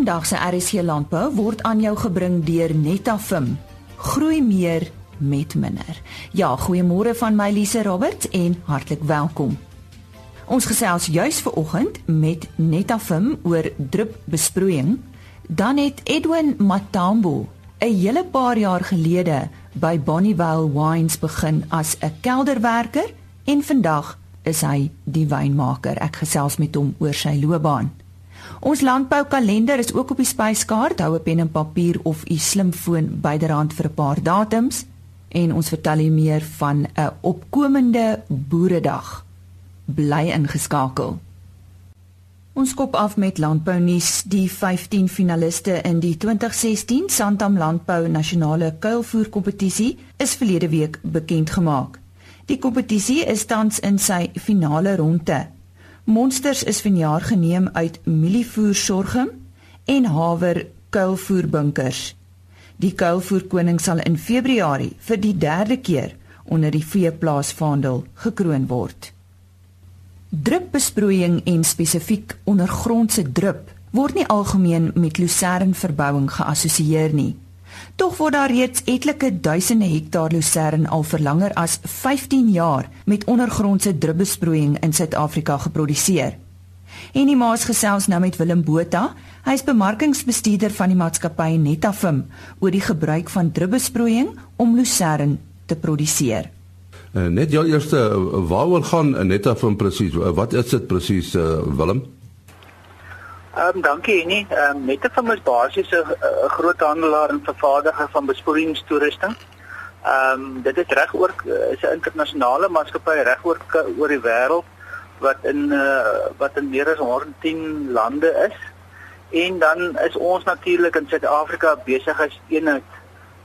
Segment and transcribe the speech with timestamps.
[0.00, 3.58] Vandag se RSC landbou word aan jou gebring deur Netafim.
[3.96, 4.86] Groei meer
[5.18, 6.00] met minder.
[6.32, 9.58] Ja, goeiemôre van my Lise Roberts en hartlik welkom.
[10.48, 14.96] Ons gesels juis ver oggend met Netafim oor drupbesproeiing.
[15.48, 22.12] Dan het Edwin Matambo 'n hele paar jaar gelede by Bonnievale Wines begin as 'n
[22.20, 23.12] kelderwerker
[23.44, 25.96] en vandag is hy die wynmaker.
[25.98, 28.00] Ek gesels met hom oor sy loopbaan.
[28.60, 31.00] Ons landboukalender is ook op die spyskaart.
[31.00, 34.84] Hou 'n pen en papier of u slimfoon byderhand vir 'n paar datums
[35.28, 39.24] en ons vertel u meer van 'n opkomende boeredag.
[39.84, 41.18] Bly ingeskakel.
[42.52, 44.22] Ons kop af met landbou nuus.
[44.22, 51.50] Die 15 finaliste in die 2016 Santam Landbou Nasionale Kuilvoer Kompetisie is verlede week bekend
[51.50, 51.98] gemaak.
[52.44, 55.46] Die kompetisie is tans in sy finale ronde.
[56.10, 59.28] Monsters is vanjaar geneem uit mielievoer sorghum
[59.84, 62.16] en haver kuilvoerbunkers.
[62.82, 69.12] Die kuilvoerkoning sal in Februarie vir die derde keer onder die veeplaasvaandel gekroon word.
[70.30, 77.36] Drupbesproeiing en spesifiek ondergrondse drup word nie algemeen met lucernverbouing geassosieer nie.
[78.00, 83.26] Tog word daar reeds etlike duisende hektaar lucern al vir langer as 15 jaar met
[83.28, 86.38] ondergrondse drupbesproeiing in Suid-Afrika geproduseer.
[87.12, 89.10] En die maas gesels nou met Willem Botha.
[89.44, 92.22] Hy is bemarkingsbestuurder van die maatskappy Netafim
[92.64, 95.36] oor die gebruik van drupbesproeiing om lucern
[95.68, 96.48] te produseer.
[97.12, 98.00] Uh, net jou eerste
[98.48, 100.16] waaroor gaan Netafim presies?
[100.16, 102.00] Wat is dit presies uh, Willem?
[103.54, 104.46] Ehm um, dankie nie.
[104.48, 109.36] Ehm um, Netafim is basies 'n groot handelaar en vervaardiger van besproeiingstoerusting.
[110.02, 111.34] Ehm um, dit is reg oor
[111.70, 113.58] is 'n internasionale maatskappy reg oor
[113.98, 114.64] oor die wêreld
[115.18, 118.56] wat in uh, wat in meer as 110 lande is.
[119.30, 122.88] En dan is ons natuurlik in Suid-Afrika besig as eenheid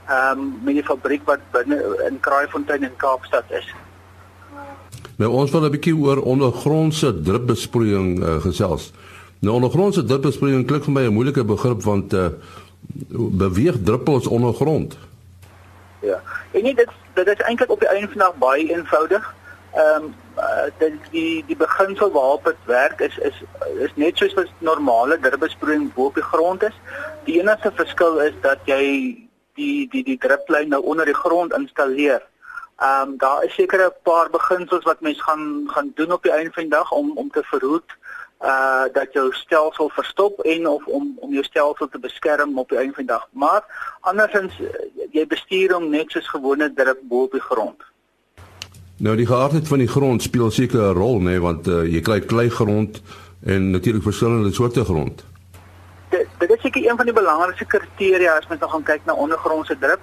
[0.06, 3.74] ehm um, met die fabriek wat binne in Kraaifontein in Kaapstad is.
[5.16, 8.92] Nou ons wil 'n bietjie oor ondergrondse drupbesproeiing uh, gesels.
[9.46, 12.28] Nou ondergrondse druppelsproeiing klink vir my 'n moeilike begrip want uh,
[13.42, 14.98] beweeg druppels ondergrond.
[16.00, 16.20] Ja.
[16.50, 19.34] En nie dit dit is eintlik op die einde van dag baie eenvoudig.
[19.74, 20.14] Ehm um,
[20.82, 23.42] uh, die die beginsel waarop dit werk is is
[23.78, 26.80] is net soos wat normale druppelsproeiing bo op die grond is.
[27.24, 28.82] Die enigste verskil is dat jy
[29.54, 32.22] die die die druplyn nou onder die grond installeer.
[32.76, 36.32] Ehm um, daar is sekere 'n paar beginsels wat mens gaan gaan doen op die
[36.32, 37.96] einde van die dag om om te verhoed
[38.42, 42.78] uh dat jou stelsel verstop en of om om jou stelsel te beskerm op die
[42.78, 43.28] einde van die dag.
[43.32, 43.62] Maar
[44.00, 44.54] andersins
[45.10, 47.80] jy bestuur hom net soos gewone druk bo op die grond.
[48.98, 52.00] Nou die geaardheid van die grond speel seker 'n rol nê nee, want uh, jy
[52.00, 53.02] kry klei grond
[53.44, 55.24] en natuurlik verskillende soorte grond.
[56.08, 59.14] Dit dit is seker een van die belangrikste kriteria as mens nou gaan kyk na
[59.14, 60.00] ondergrondse druk.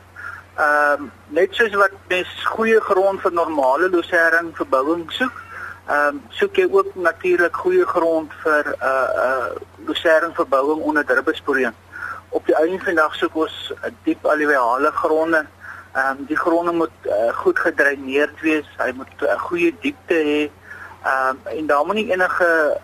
[0.57, 5.42] Ehm um, net soos wat mens goeie grond vir normale losering verbouing soek,
[5.87, 11.05] Ehm um, soek jy ook natuurlik goeie grond vir 'n uh, 'n uh, lucernverbouing onder
[11.05, 11.75] druppelspooreen.
[12.29, 13.73] Op die einde van dag soek ons
[14.03, 15.45] diep alluviale gronde.
[15.93, 18.69] Ehm um, die gronde moet uh, goed gedreineerd wees.
[18.77, 20.51] Hy moet 'n uh, goeie diepte hê.
[21.03, 22.79] Ehm um, en daar moet nie enige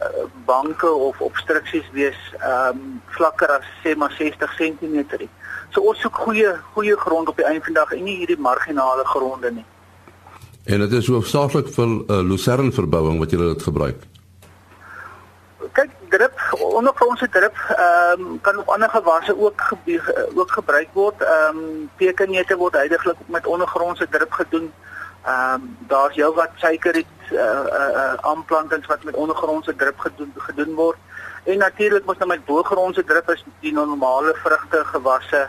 [0.45, 5.29] banke of obstruksies wees ehm um, vlakker as sê maar 60 cm nie.
[5.69, 9.05] So ons soek goeie goeie grond op die einde van dag en nie hierdie marginale
[9.05, 9.65] gronde nie.
[10.63, 14.01] En dit is hoofsaaklik vir uh, lucerne verbouing wat julle dit gebruik.
[15.71, 21.21] Kyk, drip ondergrondse drip ehm um, kan op ander gewasse ook ge ook gebruik word.
[21.21, 24.71] Ehm um, pekenneute word heidaglik met ondergrondse drip gedoen.
[25.25, 29.99] Ehm um, daar's jou wat suikerriet eh uh, eh uh, aanplantings wat met ondergrondse drip
[29.99, 30.97] gedoen gedoen word.
[31.43, 35.47] En natuurlik moet nou met boogrondse drip is die normale vrugte gewasse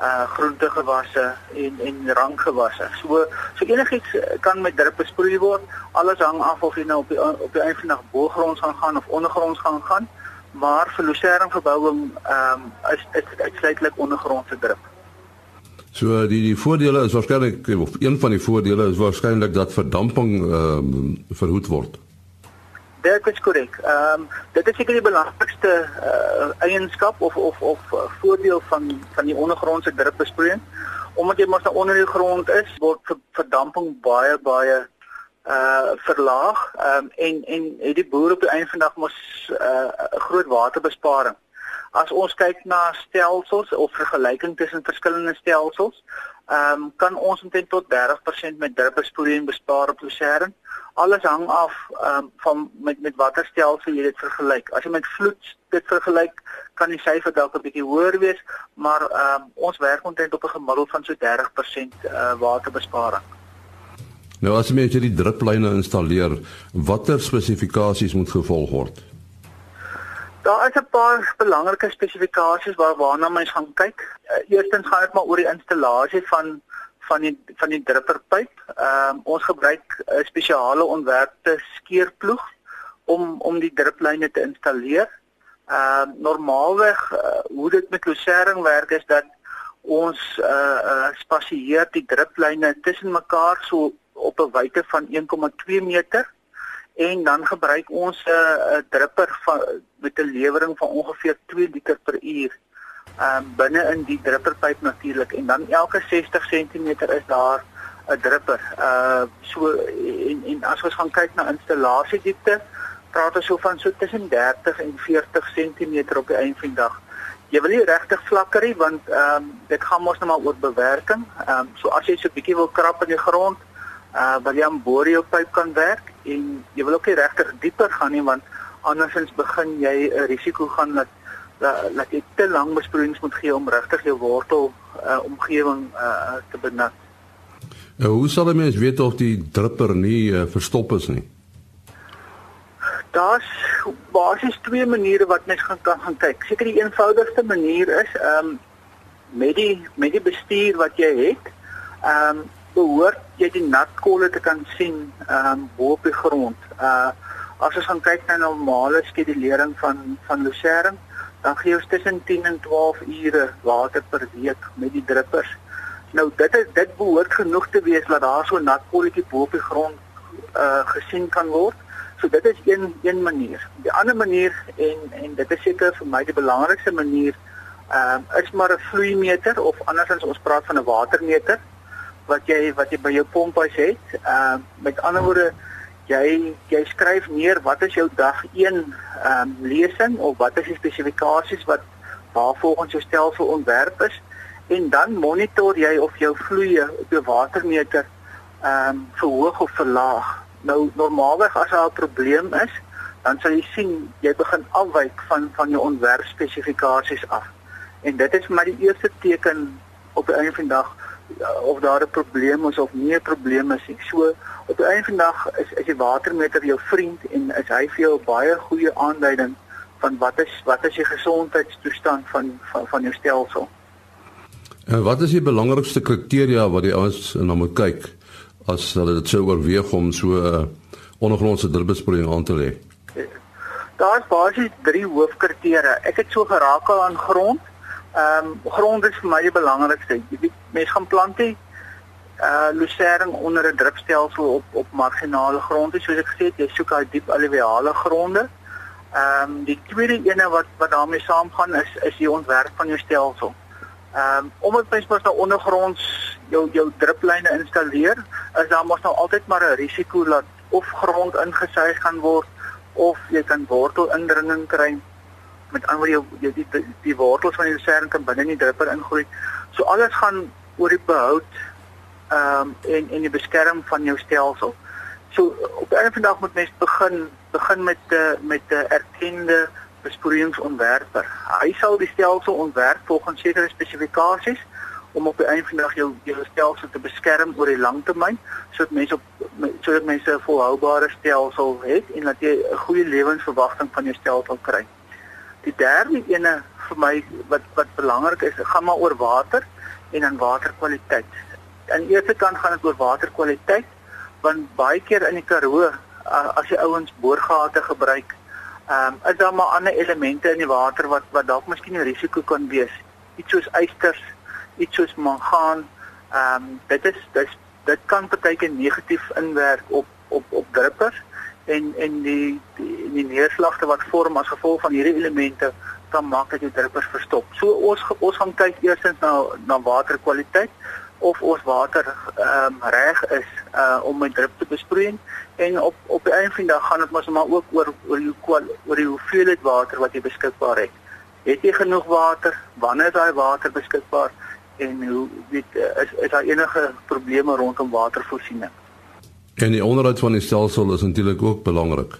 [0.00, 2.88] uh groentegewasse en en ranggewasse.
[3.02, 5.62] So so enigiets kan met drip besproei word.
[5.92, 8.74] Alles hang af of jy nou op die op die einde van dag boogronds gaan
[8.74, 10.08] gaan of ondergronds gaan gaan.
[10.52, 14.78] Maar vir lucernverbouing ehm um, is dit uitsluitlik ondergrondse drip.
[15.90, 20.52] So die die voordele is waarskynlik of een van die voordele is waarskynlik dat verdamping
[20.52, 21.98] ehm um, verhoed word.
[23.00, 23.78] Dit is korrek.
[23.82, 25.72] Ehm um, dit is seker die belangrikste
[26.02, 30.62] uh, eienskap of of of uh, voordeel van van die ondergrondse drupbesproeiing.
[31.14, 34.78] Omdat jy mos nou onder die grond is, word verdamping baie baie
[35.48, 36.64] uh verlaag.
[36.86, 39.14] Um, en en het die boer op die einde van dag mos
[39.48, 41.36] 'n uh, groot waterbesparing.
[41.90, 46.02] As ons kyk na stelsels of vergelyking tussen verskillende stelsels,
[46.46, 50.52] ehm um, kan ons omtrent tot 30% met druppelspoeling bespaar op lucerne.
[50.98, 54.70] Alles hang af ehm um, van met met watter stelsel jy dit vergelyk.
[54.74, 56.42] As jy met vloed dit vergelyk,
[56.74, 58.40] kan die syfer dalk 'n bietjie hoër wees,
[58.74, 63.22] maar ehm um, ons werk omtrent op 'n gemiddeld van so 30% uh, eh, waterbesparing.
[64.40, 66.34] Nou as jy hierdie druplyne installeer,
[66.72, 69.00] watter spesifikasies moet gevolg word?
[70.42, 73.98] Daar is 'n paar belangrike spesifikasies waar waarna mens gaan kyk.
[74.24, 76.60] Uh, eerstens gaan dit maar oor die installasie van
[77.08, 78.52] van die van die drupperpyp.
[78.74, 82.44] Ehm um, ons gebruik 'n spesiale ontwerpte skeerploeg
[83.04, 85.08] om om die druplyne te installeer.
[85.66, 89.24] Ehm uh, normaalweg uh, hoe dit met lucerne werk is dat
[89.80, 96.30] ons uh, uh spasieer die druplyne tussen mekaar so op 'n wyte van 1,2 meter
[96.94, 99.60] en dan gebruik ons 'n uh, drupper van
[99.96, 102.58] met 'n lewering van ongeveer 2 liter per uur
[103.20, 107.64] um, binne in die drupperpyp natuurlik en dan elke 60 cm is daar
[108.08, 108.60] 'n drupper.
[108.78, 109.70] Uh so
[110.30, 112.60] en en as ons gaan kyk na installasiediepte,
[113.10, 116.80] praat ons so van so tussen 30 en 40 cm op die einde van die
[116.80, 117.00] dag.
[117.48, 121.24] Jy wil nie regtig flakkerie want ehm um, dit gaan mos nou maar oor bewerking.
[121.46, 123.58] Ehm um, so as jy so 'n bietjie wil krap in die grond,
[124.14, 127.52] uh wil jy aan boor jou pyp kan werk en jy wil ook nie regtig
[127.60, 128.42] dieper gaan nie want
[128.80, 131.08] andersins begin jy 'n risiko gaan dat
[131.58, 134.72] dat jy te lank besproeiings moet gee om regtig jou wortel
[135.04, 136.94] uh, omgewing uh, te benut.
[137.98, 141.28] Nou, hoe sal 'n mens weet of die drupper nie uh, verstop is nie?
[143.10, 143.50] Daar's
[144.12, 146.44] basies twee maniere wat mens gaan kan gaan kyk.
[146.44, 148.58] Seker die eenvoudigste manier is ehm um,
[149.30, 151.50] met die met die bestuur wat jy het,
[152.02, 152.44] ehm um,
[152.74, 156.56] behoort jy die natkolle te kan sien ehm um, bo op die grond.
[156.80, 157.10] Uh
[157.58, 160.94] as ons gaan kyk na normale skedulering van van lucerne
[161.42, 165.56] dan gee ons tussen 10 en 12 ure water per week met die druppers.
[166.10, 169.52] Nou dit is dit behoort genoeg te wees dat daar so nat kolletjie bo op
[169.52, 169.96] die grond
[170.56, 171.76] uh gesien kan word.
[172.20, 173.68] So dit is een een manier.
[173.76, 177.36] Die ander manier en en dit is seker vir my die belangrikste manier
[177.88, 181.58] ehm uh, is maar 'n vloeimeter of andersins ons praat van 'n watermeter
[182.26, 184.04] wat jy wat jy by jou pomphuis het.
[184.12, 185.52] Ehm uh, met ander woorde
[186.08, 188.84] jy jy skryf neer wat is jou dag 1 ehm
[189.40, 191.84] um, lesing of wat is die spesifikasies wat
[192.32, 194.20] waar volgens jou stelsel ontwerp is
[194.68, 198.06] en dan monitor jy of jou vloeie op jou watermeter
[198.62, 200.28] ehm um, verhoog of verlaag.
[200.60, 202.72] Nou normaalweg as daar 'n probleem is,
[203.22, 207.46] dan sal jy sien jy begin afwyk van van jou ontwerp spesifikasies af.
[208.02, 209.80] En dit is maar die eerste teken
[210.12, 210.96] op die einde van die dag
[211.62, 213.96] of daar 'n probleem is of nie 'n probleem is nie.
[214.10, 214.34] So
[214.66, 217.88] op die einde van die dag is is die watermeter jou vriend en is hy
[217.88, 219.54] vir jou baie goeie aanduiding
[219.98, 223.68] van wat is wat is die gesondheidstoestand van van van jou stelsel.
[224.86, 228.08] En wat is die belangrikste kriteria wat die ouens na moet kyk
[228.66, 230.66] as hulle dit sou oorweeg om so 'n uh,
[231.18, 232.70] ondergrondse drupbesproeiing aan te lê?
[233.96, 235.98] Daar's basies drie hoofkriteria.
[236.06, 237.60] Ek het so geraak aan grond.
[238.14, 240.20] Ehm um, grond is vir my die belangrikste.
[240.30, 241.56] Jy mense gaan plante
[242.40, 246.92] uh lucerne onder 'n drupstelsel op op marginale gronde soos ek gesê het, jy soek
[246.92, 248.48] uit diep alluviale gronde.
[249.12, 252.98] Ehm um, die tweede ene wat wat daarmee saamgaan is is die ontwerp van jou
[252.98, 253.54] stelsel.
[254.14, 258.24] Ehm um, omdat mens mos nou ondergronds jou jou druplyne installeer,
[258.62, 262.46] is daar mos nou altyd maar 'n risiko dat of grond ingesuig gaan word
[262.92, 264.98] of jy kan wortelindringing kry
[265.70, 268.60] met ander jou die, die die die wortels van die lucerne kan binne in die
[268.60, 269.26] drupper ingroei.
[269.70, 271.58] So alles gaan oor die behoud
[272.28, 274.74] ehm um, en en die beskerm van jou stelsel.
[275.28, 278.74] So op 'n einde van die dag moet mens begin begin met uh, met 'n
[278.74, 279.68] uh, erkende
[280.02, 281.26] besproeiingsontwerper.
[281.60, 284.60] Hy sal die stelsel ontwerp volgens sekere spesifikasies
[285.12, 288.04] om op 'n einde van die dag jou jou stelsel te beskerm oor die lang
[288.04, 288.38] termyn
[288.70, 289.22] sodat mense op
[289.80, 294.58] sodat mense 'n volhoubare stelsel het en dat jy 'n goeie lewensverwagting van jou stelsel
[294.62, 294.86] kry.
[295.66, 297.12] Die derde ene vir my
[297.52, 299.66] wat wat belangrik is, gaan maar oor water
[300.10, 301.38] en dan waterkwaliteit.
[301.92, 303.84] Aan die eerste kant gaan dit oor waterkwaliteit
[304.40, 305.90] want baie keer in die Karoo
[306.28, 308.34] as jy ouens boorgate gebruik,
[308.88, 312.08] ehm um, is daar maar ander elemente in die water wat wat dalk miskien 'n
[312.08, 312.92] risiko kan wees.
[313.36, 314.22] Iets soos ysters,
[314.76, 315.88] iets soos mangaan.
[316.32, 317.48] Ehm um, dit is dit
[317.84, 321.22] dit kan baie keer negatief inwerk op op op druppers
[321.74, 325.72] en en die die, die neerslagte wat vorm as gevolg van hierdie elemente
[326.14, 327.44] kan maak dat die druppers verstop.
[327.60, 329.32] So ons ons gaan kyk eersins na
[329.66, 330.70] na waterkwaliteit
[331.18, 335.18] of ons water ehm um, reg is uh om met drup te besproei
[335.56, 338.18] en op op die einde van die dag gaan dit mos maar ook oor oor
[338.18, 341.04] die oor die hoeveelheid water wat jy beskikbaar het.
[341.42, 342.54] Het jy genoeg water?
[342.74, 344.32] Wanneer is daai water beskikbaar?
[344.78, 348.70] en hoe weet is is daar enige probleme rondom watervoorsiening.
[349.58, 352.12] En die onderhoud van die stelsel is natuurlik ook belangrik.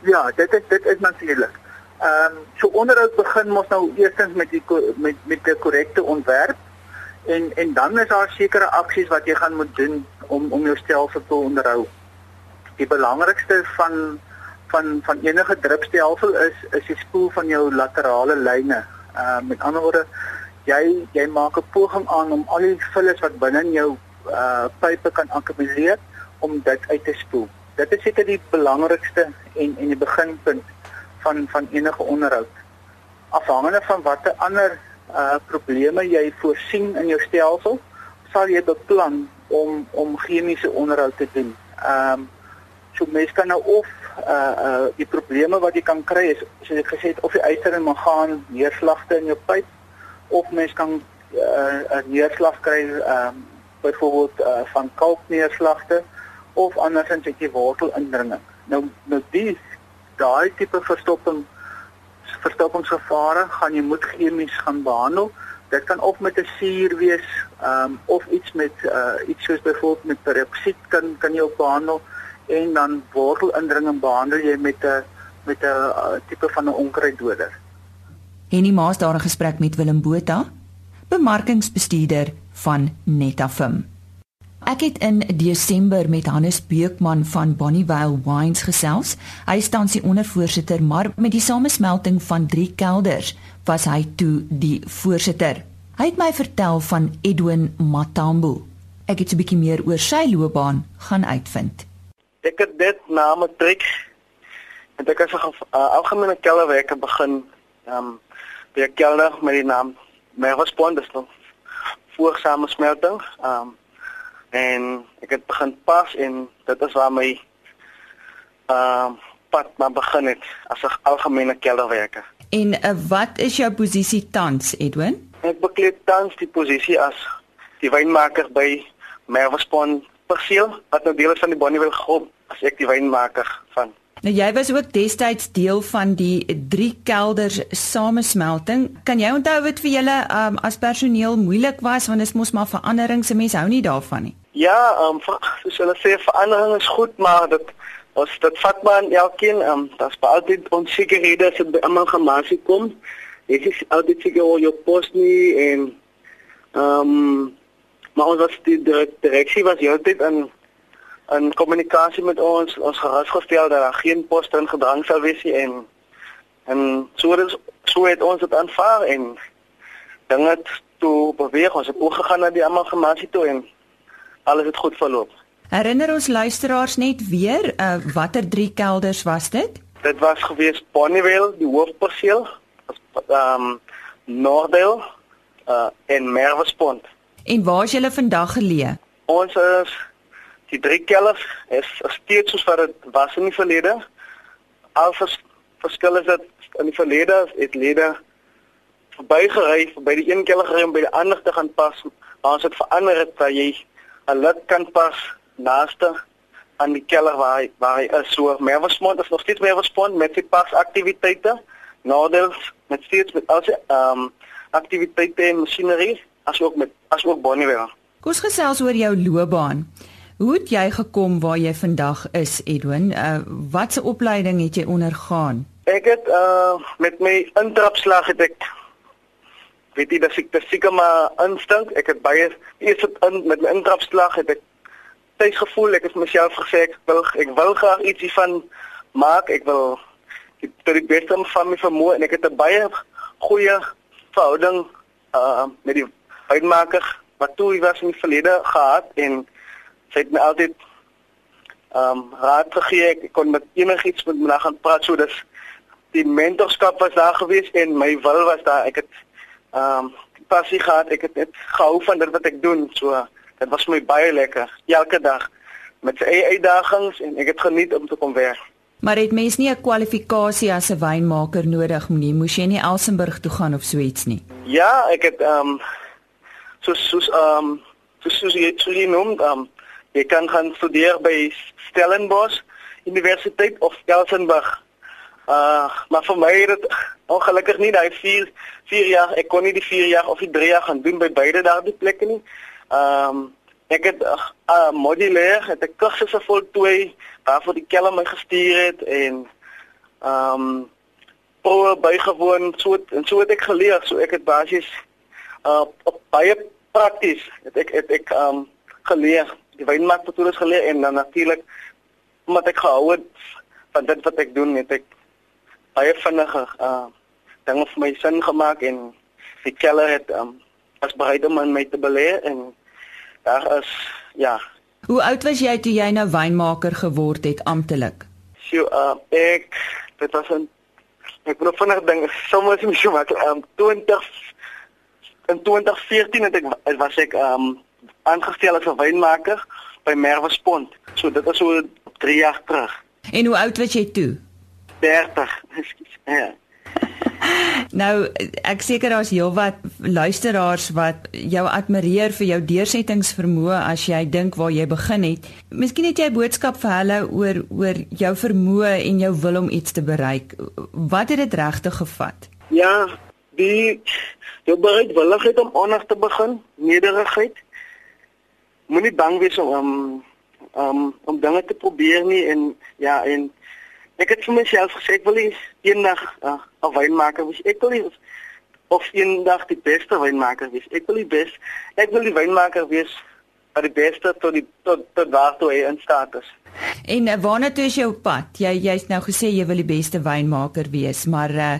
[0.00, 1.54] Ja, dit is dit is natuurlik.
[1.98, 4.62] Ehm um, so onderhoud begin mos nou eerstens met die
[4.96, 6.56] met met 'n korrekte ontwerp
[7.26, 10.76] en en dan is daar sekere aksies wat jy gaan moet doen om om jou
[10.76, 11.86] stelsel te onderhou.
[12.76, 14.20] Die belangrikste van
[14.66, 18.84] van van enige drupstelsel is is die spoel van jou laterale lyne.
[19.14, 20.06] Ehm uh, met ander woorde
[20.64, 24.64] jy jy maak 'n poging aan om al die vullis wat binne in jou uh
[24.78, 25.98] pype kan akkumuleer
[26.42, 27.48] om dit uit te spoel.
[27.78, 30.64] Dit is seker die belangrikste en en die beginpunt
[31.24, 32.60] van van enige onderhoud.
[33.28, 34.78] Afhangende van watter ander
[35.10, 37.80] uh probleme jy voorsien in jou stelsel,
[38.32, 41.54] sal jy beplan om om chemiese onderhoud te doen.
[41.78, 42.28] Ehm um,
[42.92, 43.88] so mens kan nou of
[44.28, 47.44] uh uh die probleme wat jy kan kry is soos ek gesê het of die
[47.48, 49.64] yster en mangaan neerslagte in jou pyp
[50.28, 50.98] of mens kan
[51.32, 53.46] uh 'n neerslag kry ehm um,
[53.82, 56.02] byvoorbeeld uh van kalkneerslagte
[56.52, 58.40] of andersins het jy wortelindringing.
[58.64, 59.58] Nou nou die
[60.16, 61.44] daai tipe verstopping
[62.42, 65.30] verstoppingsgevare gaan jy moet chemies gaan behandel.
[65.70, 67.28] Dit kan of met 'n suur wees,
[67.60, 71.56] ehm um, of iets met uh iets soos byvoorbeeld met peroksied kan kan jy ook
[71.56, 72.00] behandel
[72.46, 75.04] en dan wortelindringing behandel jy met 'n
[75.44, 77.58] met 'n uh, tipe van 'n onkruiddoder.
[78.48, 80.44] Henny Maas daar 'n gesprek met Willem Botha,
[81.08, 83.91] bemarkingsbestuurder van Netafim.
[84.62, 89.16] Ek het in Desember met Hannes Beekman van Bonnievale Wines gesels.
[89.48, 93.32] Hy is tans die ondervoorsitter, maar met die samesmelting van drie kelders
[93.66, 95.64] was hy toe die voorsitter.
[95.98, 98.62] Hy het my vertel van Edwin Matambo.
[99.10, 101.86] Ek het 'n bietjie meer oor sy loopbaan gaan uitvind.
[102.42, 103.82] Ek het dit na matriek
[104.96, 107.42] en ek het 'n uh, algemene kelderwerke begin
[107.86, 108.20] um
[108.74, 109.96] by 'n kelder met die naam
[110.34, 111.26] Merwespond, dis nou
[112.16, 113.22] voor samesmelting.
[113.44, 113.76] Um
[114.52, 117.28] en ek het begin pas en dit is waar my
[118.68, 122.24] ehm uh, pad maar begin het as 'n algemene kelderwerker.
[122.48, 125.30] En uh, wat is jou posisie tans, Edwin?
[125.40, 127.16] Ek bekleed tans die posisie as
[127.80, 128.84] die wynmaker by
[129.26, 133.92] Merwespon perseel wat nou deel is van die Bonnievale groep as ek die wynmaker van.
[134.22, 138.98] Nou jy was ook destyds deel van die drie kelders samesmelting.
[139.04, 142.52] Kan jy onthou wat vir julle um, as personeel moeilik was want dit is mos
[142.52, 144.36] maar verandering se mense hou nie daarvan nie.
[144.52, 145.20] Ja, ehm um,
[145.62, 147.70] soos hulle sê verandering is goed, maar dit
[148.12, 152.06] ons dit vat maar elkeen ehm um, dit's baie altyd onsekerhede as dit by almal
[152.06, 152.90] gemasie kom.
[153.48, 155.88] Dit is altyd seker oor jou pos nie en
[156.72, 157.56] ehm um,
[158.12, 158.82] maar ons was die
[159.20, 160.50] direksie was heeltyd in
[161.32, 165.54] in kommunikasie met ons ons gerusgestel dat daar geen poste in gedrang sal wees nie
[165.64, 165.86] en
[166.64, 169.38] en so het so het ons dit aanvaar en
[170.26, 170.58] dinge
[170.98, 173.64] toe beweeg ons het ook gegaan na die amalgamasie toe en
[174.42, 175.30] alles het goed verloop.
[175.68, 179.80] Herinner ons luisteraars net weer uh, watter drie kelders was dit?
[180.02, 182.48] Dit was gewees Bonnievale, die hoofperseel,
[183.26, 183.80] ehm um,
[184.24, 185.02] Noordel
[185.68, 187.04] uh, en Merwespont.
[187.44, 188.96] En waar is julle vandag geleë?
[189.24, 189.94] Ons is
[190.70, 191.88] die drie kelders is
[192.20, 193.96] steeds soos wat dit was in die verlede.
[194.92, 195.38] Al vers,
[195.82, 196.44] verskil is dit
[196.78, 198.12] in die verlede het lede
[199.16, 202.04] verbygery by die een kelder gery om by die ander te gaan pas.
[202.42, 203.72] Maar ons het verander dat jy
[204.26, 205.16] 'n lid kan pas
[205.54, 206.22] naaste
[206.76, 208.32] aan die kelder waar hy, waar hy is.
[208.34, 211.60] So Merwesmond is nog steeds Merwesmond met die pas aktiwiteite.
[212.02, 214.32] Nordels met steeds met al sy ehm um,
[214.70, 216.16] aktiwiteite en masjinerie
[216.48, 217.92] as ook met as ook Bonnievale.
[218.20, 219.86] Kom ons gesels oor jou loopbaan.
[220.38, 223.10] Hoe het jy gekom waar jy vandag is, Edwin?
[223.12, 225.66] Uh watse opleiding het jy ondergaan?
[225.84, 228.70] Ek het uh met my intrapslag het ek
[229.94, 231.90] weet jy dat ek dit seker maar instink.
[231.98, 234.62] Ek het baie eers in met my intrapslag het ek
[235.42, 238.62] tyd gevoel ek het myself gesê ek wil ek wil graag ietsie van
[239.12, 239.50] maak.
[239.50, 239.98] Ek wil
[240.60, 242.88] tot die beste van my vermoë en ek het 'n baie
[243.38, 243.78] goeie
[244.32, 244.86] verhouding
[245.34, 246.06] uh met die
[246.48, 247.04] uitmaker
[247.38, 249.46] wat toe was in die verlede gehad en
[250.12, 250.74] sy het my altyd
[251.92, 255.34] ehm um, raad gegee ek kon met enigiets met my gaan praat so dis
[256.16, 259.20] die mentorskap was daar gewees en my wil was daar ek het
[259.72, 260.12] ehm um,
[260.52, 261.08] passie gehad.
[261.08, 262.90] Ek het net gehou van dit wat ek doen.
[262.98, 263.26] So
[263.58, 264.68] dit was my baie lekker.
[264.86, 265.50] Elke dag.
[266.00, 268.60] Met sy eie uitdagings en ek het geniet om te kom werk.
[269.00, 272.34] Maar het mens nie 'n kwalifikasie as 'n wynmaker nodig nie?
[272.34, 274.42] Moes jy nie Elsenburg toe gaan of so iets nie?
[274.64, 275.80] Ja, ek het ehm um,
[276.80, 277.80] soos soos ehm um,
[278.18, 279.68] soos, soos jy sou genoem ehm um,
[280.12, 281.48] Jy kan gaan studeer by
[281.88, 282.60] Stellenbosch
[283.08, 284.82] Universiteit of Elsenburg
[285.46, 286.86] Uh maar vir my het dit
[287.26, 288.50] ongelukkig nie daai 4
[288.90, 291.32] 4 jaar ek kon nie die 4 jaar of die 3 jaar gaan doen by
[291.32, 292.42] beide daardie plekke nie.
[292.88, 293.42] Ehm um,
[293.88, 298.84] ek het 'n uh, uh, modulêr het 'n kursus voltooi waarvoor die keller my gestuur
[298.84, 299.48] het en
[300.22, 300.90] ehm um,
[301.62, 304.88] proe bygewoon so en so het ek geleer so ek het basies
[305.64, 306.56] uh op baie
[306.90, 308.68] prakties het ek het ek ehm um,
[309.02, 311.62] geleer die wynmaakmetodes geleer en dan natuurlik
[312.44, 313.26] omdat ek gehou het
[313.92, 315.04] van dit wat ek doen het ek
[315.96, 317.06] baie vinniger uh
[317.66, 318.98] dinge vir my sin gemaak en
[319.64, 320.56] die keller het um
[321.06, 322.74] as bereid om aan my te belê en
[323.46, 323.90] daar is
[324.34, 324.60] ja.
[325.06, 328.26] Hoe oud was jy toe jy nou wynmaker geword het amptelik?
[328.70, 329.78] So uh ek
[330.18, 330.68] dit was 'n
[331.44, 334.30] ek wil vinnig ding sommer is my so maklik um 20
[335.48, 337.78] in 2014 het ek was ek um
[338.22, 339.60] aangestel as 'n wynmaker
[340.04, 340.90] by Merwe Spont.
[341.14, 341.82] So dit is so
[342.18, 343.04] 3 jaar terug.
[343.32, 344.38] En hoe oud was jy toe?
[345.02, 345.56] 30.
[346.30, 346.52] Ja.
[347.92, 348.12] Nou
[348.64, 354.72] ek seker daar's heelwat luisteraars wat jou admireer vir jou deursettingsvermoë as jy dink waar
[354.72, 355.48] jy begin het.
[355.68, 359.68] Miskien het jy 'n boodskap vir hulle oor oor jou vermoë en jou wil om
[359.68, 360.54] iets te bereik.
[360.92, 362.48] Wat het dit regtig gevat?
[362.68, 363.08] Ja,
[363.56, 364.00] die
[364.64, 367.56] jou bereidwilligheid om anders te begin, nederigheid.
[368.86, 370.22] Moenie bang wees om
[370.76, 373.50] um, om dinge te probeer nie en ja en
[374.16, 377.60] ek het vir myself gesê ek wil eendag uh, 'n wynmaker wees.
[377.64, 378.04] Ek wil nie
[378.88, 380.86] of eendag die beste wynmaker wees.
[380.92, 381.52] Ek wil die bes
[381.96, 383.12] ek wil die wynmaker wees
[383.72, 386.48] wat die beste tot die tot tot waartoe hy in staat is.
[387.04, 388.60] En uh, waarna toe is jy op pad?
[388.60, 391.76] Jy jy's nou gesê jy wil die beste wynmaker wees, maar uh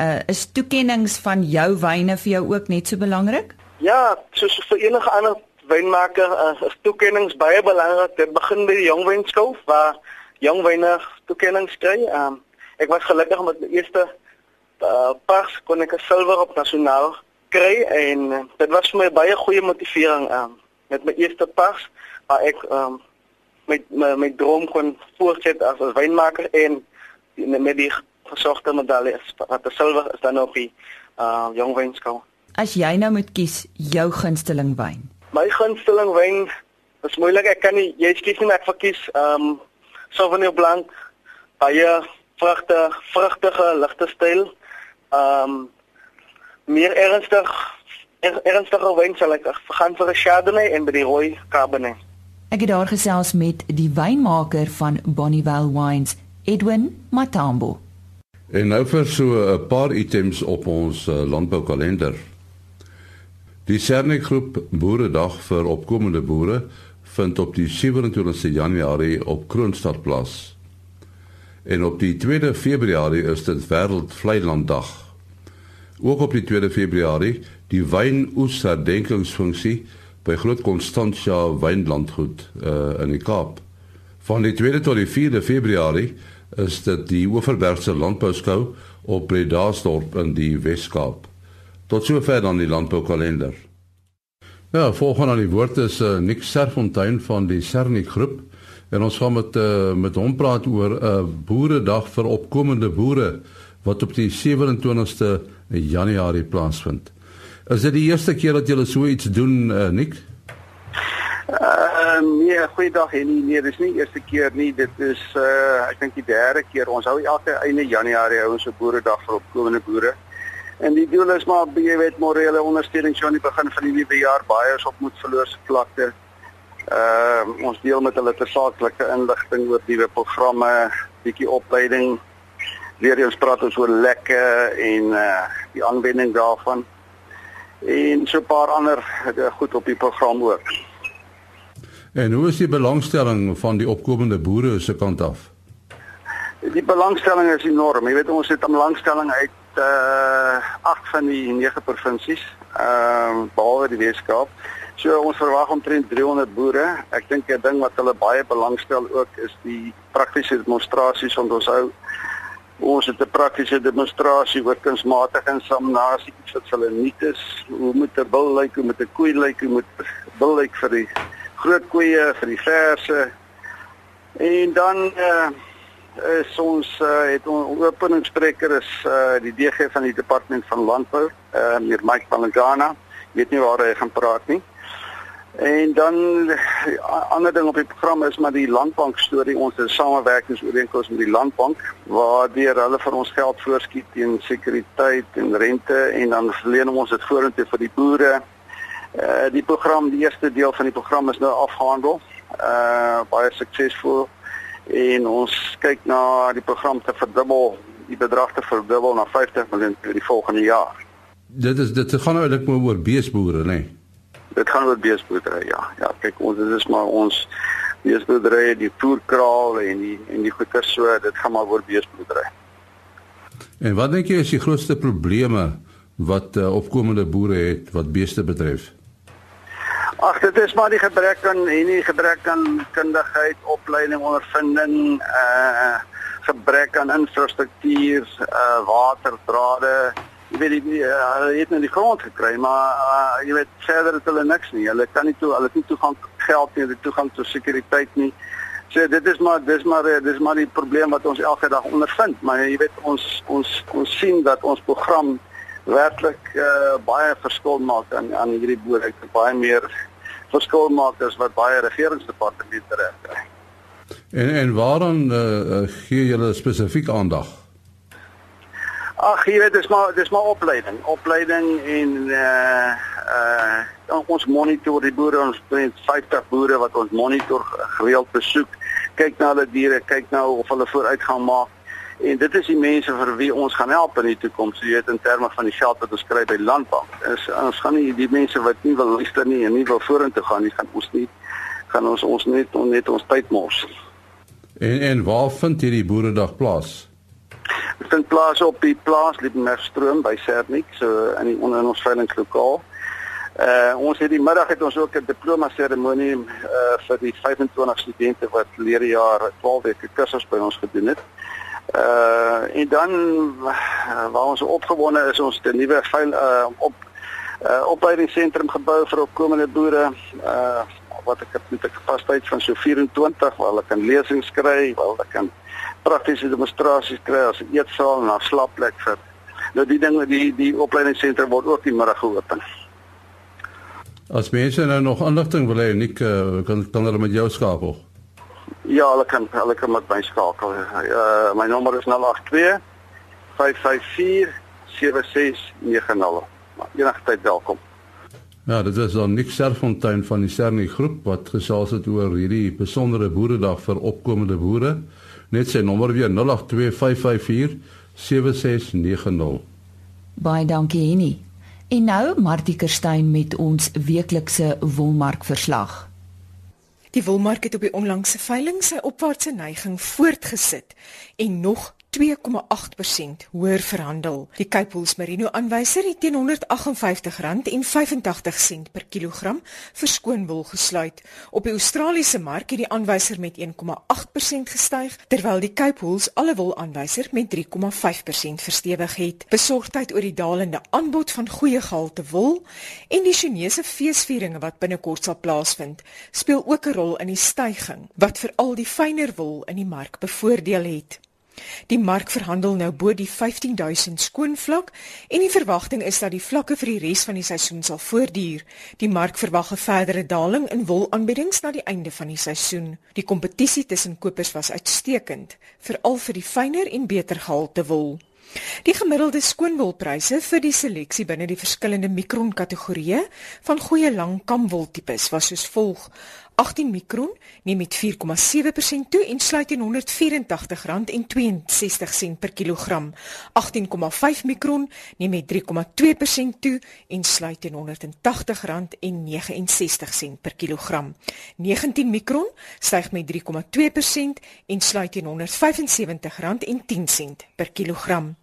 [0.00, 3.54] uh is toekenninge van jou wyne vir jou ook net so belangrik?
[3.84, 5.36] Ja, soos vir enige ander
[5.68, 8.16] wynmaker uh, is toekenninge baie belangrik.
[8.16, 9.98] Dit begin by die jong wynskou waar
[10.42, 10.96] jong wyne
[11.30, 12.02] toekenninge kry.
[12.10, 12.40] Um,
[12.82, 14.06] ek was gelukkig met my eerste
[14.82, 17.14] uh, pas kon ek 'n silwer op nasionaal
[17.54, 20.58] kry en uh, dit was vir my baie goeie motivering um,
[20.90, 21.78] met my eerste pas
[22.26, 22.98] waar ek um,
[23.70, 26.82] met my, my droom kon voortset as 'n wynmaker en
[27.36, 27.92] met die
[28.32, 30.72] gesorgde medalje wat 'n silwer is dan op die
[31.18, 32.20] uh, jong wynskou.
[32.54, 35.08] As jy nou moet kies jou gunsteling wyn.
[35.32, 36.50] My gunsteling wyn
[37.02, 37.46] is moeilik.
[37.46, 39.60] Ek kan nie jy skiet nie ek verkies um
[40.12, 40.90] Sauvignon Blanc
[41.62, 42.02] baie
[42.36, 42.78] vrugte,
[43.12, 44.48] vrugtige, ligte styl.
[45.10, 45.68] Um
[46.64, 47.48] meer ernstig
[48.20, 49.48] er, ernstige wyn sal ek
[49.78, 51.96] gaan vir 'n Chardonnay en by die rooi Cabernet.
[52.52, 57.78] Ek het daar gesels met die wynmaker van Bonnievale Wines, Edwin Matambo.
[58.52, 62.14] En nou vir so 'n paar items op ons uh, landboukalender.
[63.64, 66.62] Die Sernik groep Boeredag vir opkomende boere
[67.12, 70.56] vind op die 27ste Januarie op Kroonstad plaas.
[71.62, 74.88] En op die 2de Februarie is dit Wêreld Vleilanddag.
[76.00, 79.82] Ook op die 2de Februarie die wynoesherdenkingsfunksie
[80.24, 83.60] by Groot Constantia Wynlandgoed uh, in die Kaap.
[84.22, 86.14] Van die 2de tot die 4de Februarie
[86.56, 88.72] is dit die Oeverbergse Landbouskou
[89.02, 91.28] op Bredasdorp in die Wes-Kaap.
[91.86, 93.52] Tot sover dan die landboukalender.
[94.72, 98.38] Ja, volgende aan die woord is uh, Nick Serfontein van die Sernik groep
[98.88, 103.42] en ons gaan met uh, met hom praat oor 'n uh, boeredag vir opkomende boere
[103.84, 107.12] wat op die 27ste Januarie plaasvind.
[107.68, 110.16] Is dit die eerste keer dat julle so iets doen, uh, Nick?
[111.52, 114.72] Uh, nee, goeiedag en nee, dis nie eerste keer nie.
[114.72, 116.88] Dit is uh ek dink die derde keer.
[116.88, 120.16] Ons hou elke einde Januarie hou ons 'n boeredag vir opkomende boere.
[120.82, 123.92] En die doel is maar jy weet morele ondersteuning so aan die begin van die
[123.94, 126.08] nuwe jaar baie is op moet verloorse vlakte.
[126.90, 130.70] Ehm uh, ons deel met hulle tersaaklike inligting oor nuwe programme,
[131.22, 132.18] bietjie opleiding.
[132.98, 134.40] Weer eens praat ons oor lekke
[134.88, 136.82] en uh die aanwending daarvan.
[137.86, 138.98] En so 'n paar ander
[139.36, 140.66] uh, goed op die program ook.
[142.12, 145.50] En hoe is die belangstelling van die opkomende boere se kant af?
[146.60, 148.08] Die belangstelling is enorm.
[148.08, 152.42] Jy weet ons het 'n belangstelling uit uh agt van die 9 provinsies,
[152.76, 154.48] ehm uh, behalwe die Weskaap.
[154.96, 156.84] So ons verwag omtrent 300 boere.
[157.10, 161.66] Ek dink 'n ding wat hulle baie belangstel ook is die praktiese demonstrasies wat ons
[161.66, 161.90] hou.
[162.78, 167.64] Ons het 'n praktiese demonstrasie oor kunsmatige inseminasie wat hulle nie is.
[167.68, 168.74] Hoe moet 'n bil lyk?
[168.74, 169.60] Hoe moet 'n koei lyk?
[169.60, 170.06] Hoe moet 'n
[170.38, 171.08] bil lyk vir die
[171.56, 173.30] groot koeie, vir die verse?
[174.38, 175.50] En dan uh
[176.16, 181.30] is ons uh, het 'n openingsspreker is uh, die DG van die departement van landbou,
[181.54, 182.90] uh, meneer Mike Palangana.
[182.90, 184.62] Ek weet nie waar hy gaan praat nie.
[185.52, 186.14] En dan
[187.28, 189.58] ander ding op die program is maar die landbank storie.
[189.58, 195.56] Ons het samewerkingsooreenkoms met die landbank waardeur hulle vir ons geld voorskiet teen sekuriteit en
[195.56, 198.42] rente en dan verleen ons dit vorentoe vir die boere.
[199.12, 202.20] Uh die program, die eerste deel van die program is nou afgehandel.
[202.56, 204.28] Uh baie suksesvol
[204.86, 207.76] en ons kyk na die program te verdubbel,
[208.08, 210.96] die bedrag te verdubbel na 50 miljoen vir die volgende jaar.
[211.46, 213.82] Dit is dit gaan nou eintlik maar oor beesboere, né?
[213.82, 213.90] Nee?
[214.56, 215.84] Dit gaan oor beesboerdery, ja.
[216.00, 217.36] Ja, kyk ons dit is maar ons
[218.02, 222.48] beesboerdery, die voerkraal en die en die goeder so, dit gaan maar oor beesboerdery.
[223.82, 225.70] En wat dink jy is die grootste probleme
[226.16, 228.90] wat uh, opkomende boere het wat beeste betref?
[230.22, 235.96] Ag, dit is maar die gebrek aan en die gebrek aan kundigheid, opleiding, ondervinding, uh
[236.46, 240.12] gebrek aan infrastruktuur, uh waterdrade,
[240.52, 244.20] jy weet die uh, hulle het net die grond gekry maar uh, jy weet verder
[244.20, 244.86] het hulle niks nie.
[244.92, 248.14] Hulle kan nie toe hulle het nie toegang tot geld nie hulle toegang tot sekuriteit
[248.22, 248.30] nie.
[248.94, 252.38] So dit is maar dis maar dis maar die probleem wat ons elke dag ondervind.
[252.46, 255.34] Maar jy weet ons ons ons sien dat ons program
[255.90, 259.10] werklik uh, baie verskil maak aan aan hierdie boere.
[259.10, 259.90] Ek baie meer
[260.52, 263.48] verskil maak as wat baie regeringsdepartemente reg kry
[264.30, 267.46] en en waaraan uh, gee julle spesifiek aandag?
[269.16, 272.92] Ag, jy weet dis maar dis maar opleiding, opleiding en uh
[273.38, 277.62] uh ons monitor die boere ons 50 boere wat ons monitor
[277.98, 278.74] gereeld besoek,
[279.14, 281.70] kyk na hulle diere, kyk nou of hulle vooruitgang maak.
[282.22, 285.08] En dit is die mense vir wie ons gaan help in die toekoms, jy weet
[285.10, 287.16] in terme van die geld wat ons kry by landbank.
[287.32, 290.44] Is ons gaan nie die mense wat nie wil luister nie en nie wil vorentoe
[290.46, 291.26] gaan nie, gaan ons nie
[291.92, 293.82] gaan ons ons net net ons tyd mors.
[294.78, 296.92] En en waar vind hierdie boeredag plaas?
[297.98, 302.06] Dit vind plaas op die plaas Liebenbergstroom by Sernik, so in die onder in ons
[302.06, 302.80] veilingslokaal.
[303.66, 307.98] Uh ons het die middag het ons ook 'n diploma seremonie uh vir die 25
[307.98, 311.18] studente wat leer jaar 12 weke kursus by ons gedoen het.
[311.18, 311.42] Uh
[312.72, 313.10] en dan
[313.60, 316.94] uh, waar ons opgewonde is ons 'n nuwe veil uh op
[317.62, 320.12] uh opleidingsentrum gebou vir opkomende boere
[320.44, 320.82] uh
[321.24, 325.06] wat ek het met 'n kapasiteit van so 24 waar hulle kan lesings kry, waar
[325.06, 325.50] hulle kan
[326.02, 329.18] praktiese demonstrasies kry as 'n eetsaal en 'n slaapplek vir.
[329.74, 332.62] Nou die ding die die opleidingsentrum word ook die middag geopen.
[334.30, 337.96] As mense nou nog inligting wil hê, Nik, uh, kan kan hulle met jou skakel.
[338.82, 340.70] Ja, hulle kan hulle kan met my skakel.
[340.74, 342.80] Uh my nommer is 082
[343.56, 344.48] 554
[344.86, 346.46] 7690.
[346.94, 347.78] Enige tyd welkom.
[348.64, 352.72] Ja, dit is dan Nik Serfontein van die Sernie groep wat gesels het oor hierdie
[352.78, 354.96] besondere boeredag vir opkomende boere.
[355.50, 356.34] Net sy nommer weer 0825547690.
[360.34, 361.38] Baie dankie Henny.
[361.92, 366.11] En nou Martie Kerstyn met ons weeklikse wolmark verslag.
[367.12, 370.94] Die wolmark het op die onlangse veiling sy opwaartse neiging voortgesit
[371.36, 374.48] en nog 2,8% hoër verhandel.
[374.56, 376.42] Die Cape Wool Merino aanwyser het teen R158.85
[378.92, 381.22] per kilogram vir skoonwol gesluit.
[381.50, 383.64] Op die Australiese mark het die aanwyser met 1,8%
[384.74, 389.48] gestyg, terwyl die Cape Wool alle wol aanwyser met 3,5% verstewig het.
[389.48, 392.62] Besorgdheid oor die dalende aanbod van goeie gehalte wol
[393.08, 398.08] en die Chinese feesvieringe wat binnekort sal plaasvind, speel ook 'n rol in die stygings
[398.14, 401.20] wat veral die fynere wol in die mark bevoordeel het.
[401.86, 404.92] Die mark verhandel nou bo die 15000 skoonvlak
[405.28, 408.64] en die verwagting is dat die vlakke vir die res van die seisoen sal voortduur.
[408.98, 412.98] Die mark verwag 'n verdere daling in wolaanbiedings na die einde van die seisoen.
[413.12, 418.18] Die kompetisie tussen kopers was uitstekend, veral vir die fynere en beter gehalte wol.
[418.84, 423.22] Die gemiddelde skoonwolpryse vir die seleksie binne die verskillende mikron kategorieë
[423.68, 426.02] van goeie lang kamwol tipes was soos volg:
[426.54, 428.08] 18 mikron neem met 4,7%
[429.08, 429.84] toe en sluit teen R184,62
[432.38, 433.12] per kilogram.
[433.52, 433.60] 18,5
[434.44, 435.58] mikron neem met 3,2%
[436.60, 437.80] toe en sluit teen R180,69
[440.40, 441.16] per kilogram.
[441.56, 443.38] 19 mikron styg met 3,2%
[444.66, 445.30] en sluit teen R175,10
[447.56, 448.36] per kilogram.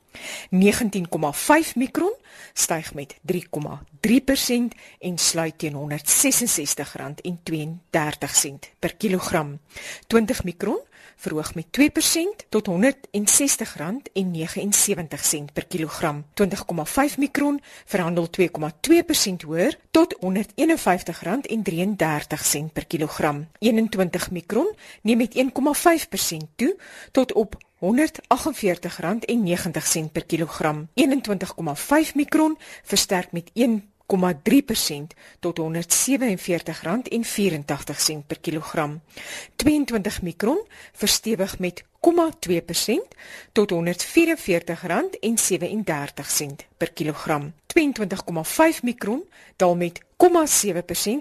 [0.50, 2.14] 19,5 mikron
[2.54, 3.40] styg met 3,3%
[5.00, 5.80] en sluit teen R166,32
[8.80, 9.60] per kilogram.
[10.08, 10.80] 20 mikron
[11.16, 11.82] verhoog met 2%
[12.50, 12.76] tot R160,79
[15.54, 16.26] per kilogram.
[16.34, 18.46] 20,5 mikron verhandel 2,2%
[19.46, 20.22] hoër tot R151,33
[22.74, 23.48] per kilogram.
[23.60, 25.44] 21 mikron neem met 1,5%
[26.56, 26.80] toe
[27.12, 30.90] tot op R148,90 per kilogram.
[30.94, 33.89] 21,5 mikron versterk met 1
[35.40, 35.66] tot R147.84
[38.28, 39.02] per kilogram.
[39.56, 41.88] 22 mikron verstewig met 0,2%
[43.52, 43.78] tot R144.37
[46.78, 47.54] per kilogram.
[47.80, 47.84] 22,5
[48.82, 49.24] mikron
[49.56, 50.06] daal met 0,7%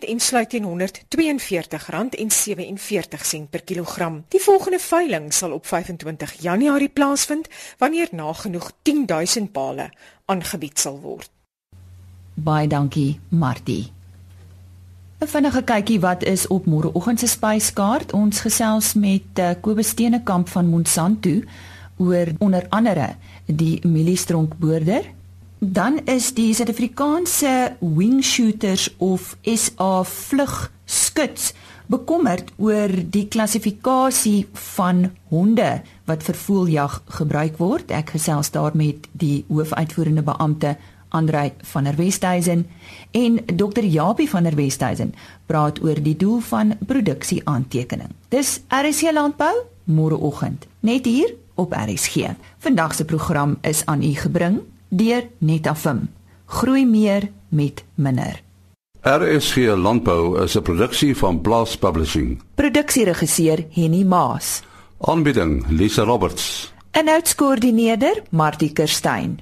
[0.09, 0.70] en sluit teen R142.47
[3.51, 4.24] per kilogram.
[4.29, 7.48] Die volgende veiling sal op 25 Januarie plaasvind
[7.79, 9.92] wanneer nagenoeg 10000 pale
[10.24, 11.38] aangebied sal word.
[12.38, 13.90] Baie dankie, Martie.
[15.18, 18.12] 'n Vinnige kykie wat is op môreoggend se spyskaart.
[18.12, 21.40] Ons gesels met uh, Kobus Steenekamp van Monsanto
[21.96, 25.03] oor onder andere die mieliestronkboorder.
[25.59, 31.53] Dan is die Suid-Afrikaanse wingshooters of SA vlug skuts
[31.90, 34.46] bekommerd oor die klassifikasie
[34.77, 37.90] van honde wat vir voeljag gebruik word.
[37.90, 40.77] Ek gesels daar met die hoofuitvoerende beampte
[41.09, 42.66] Andrei van der Westhuizen
[43.11, 45.14] en Dr Japie van der Westhuizen
[45.47, 48.11] praat oor die doel van produksie aantekening.
[48.29, 52.35] Dis RC Landbou môreoggend net hier op RSG.
[52.59, 56.09] Vandag se program is aan u gebring deur Netafim.
[56.47, 58.42] Groei meer met minder.
[59.03, 62.42] RSG Landbou is 'n produksie van Blast Publishing.
[62.55, 64.62] Produksieregisseur Henny Maas.
[65.01, 66.73] Aanbieding Lisa Roberts.
[66.90, 69.40] En uitskoördineerder Martie Kerstyn.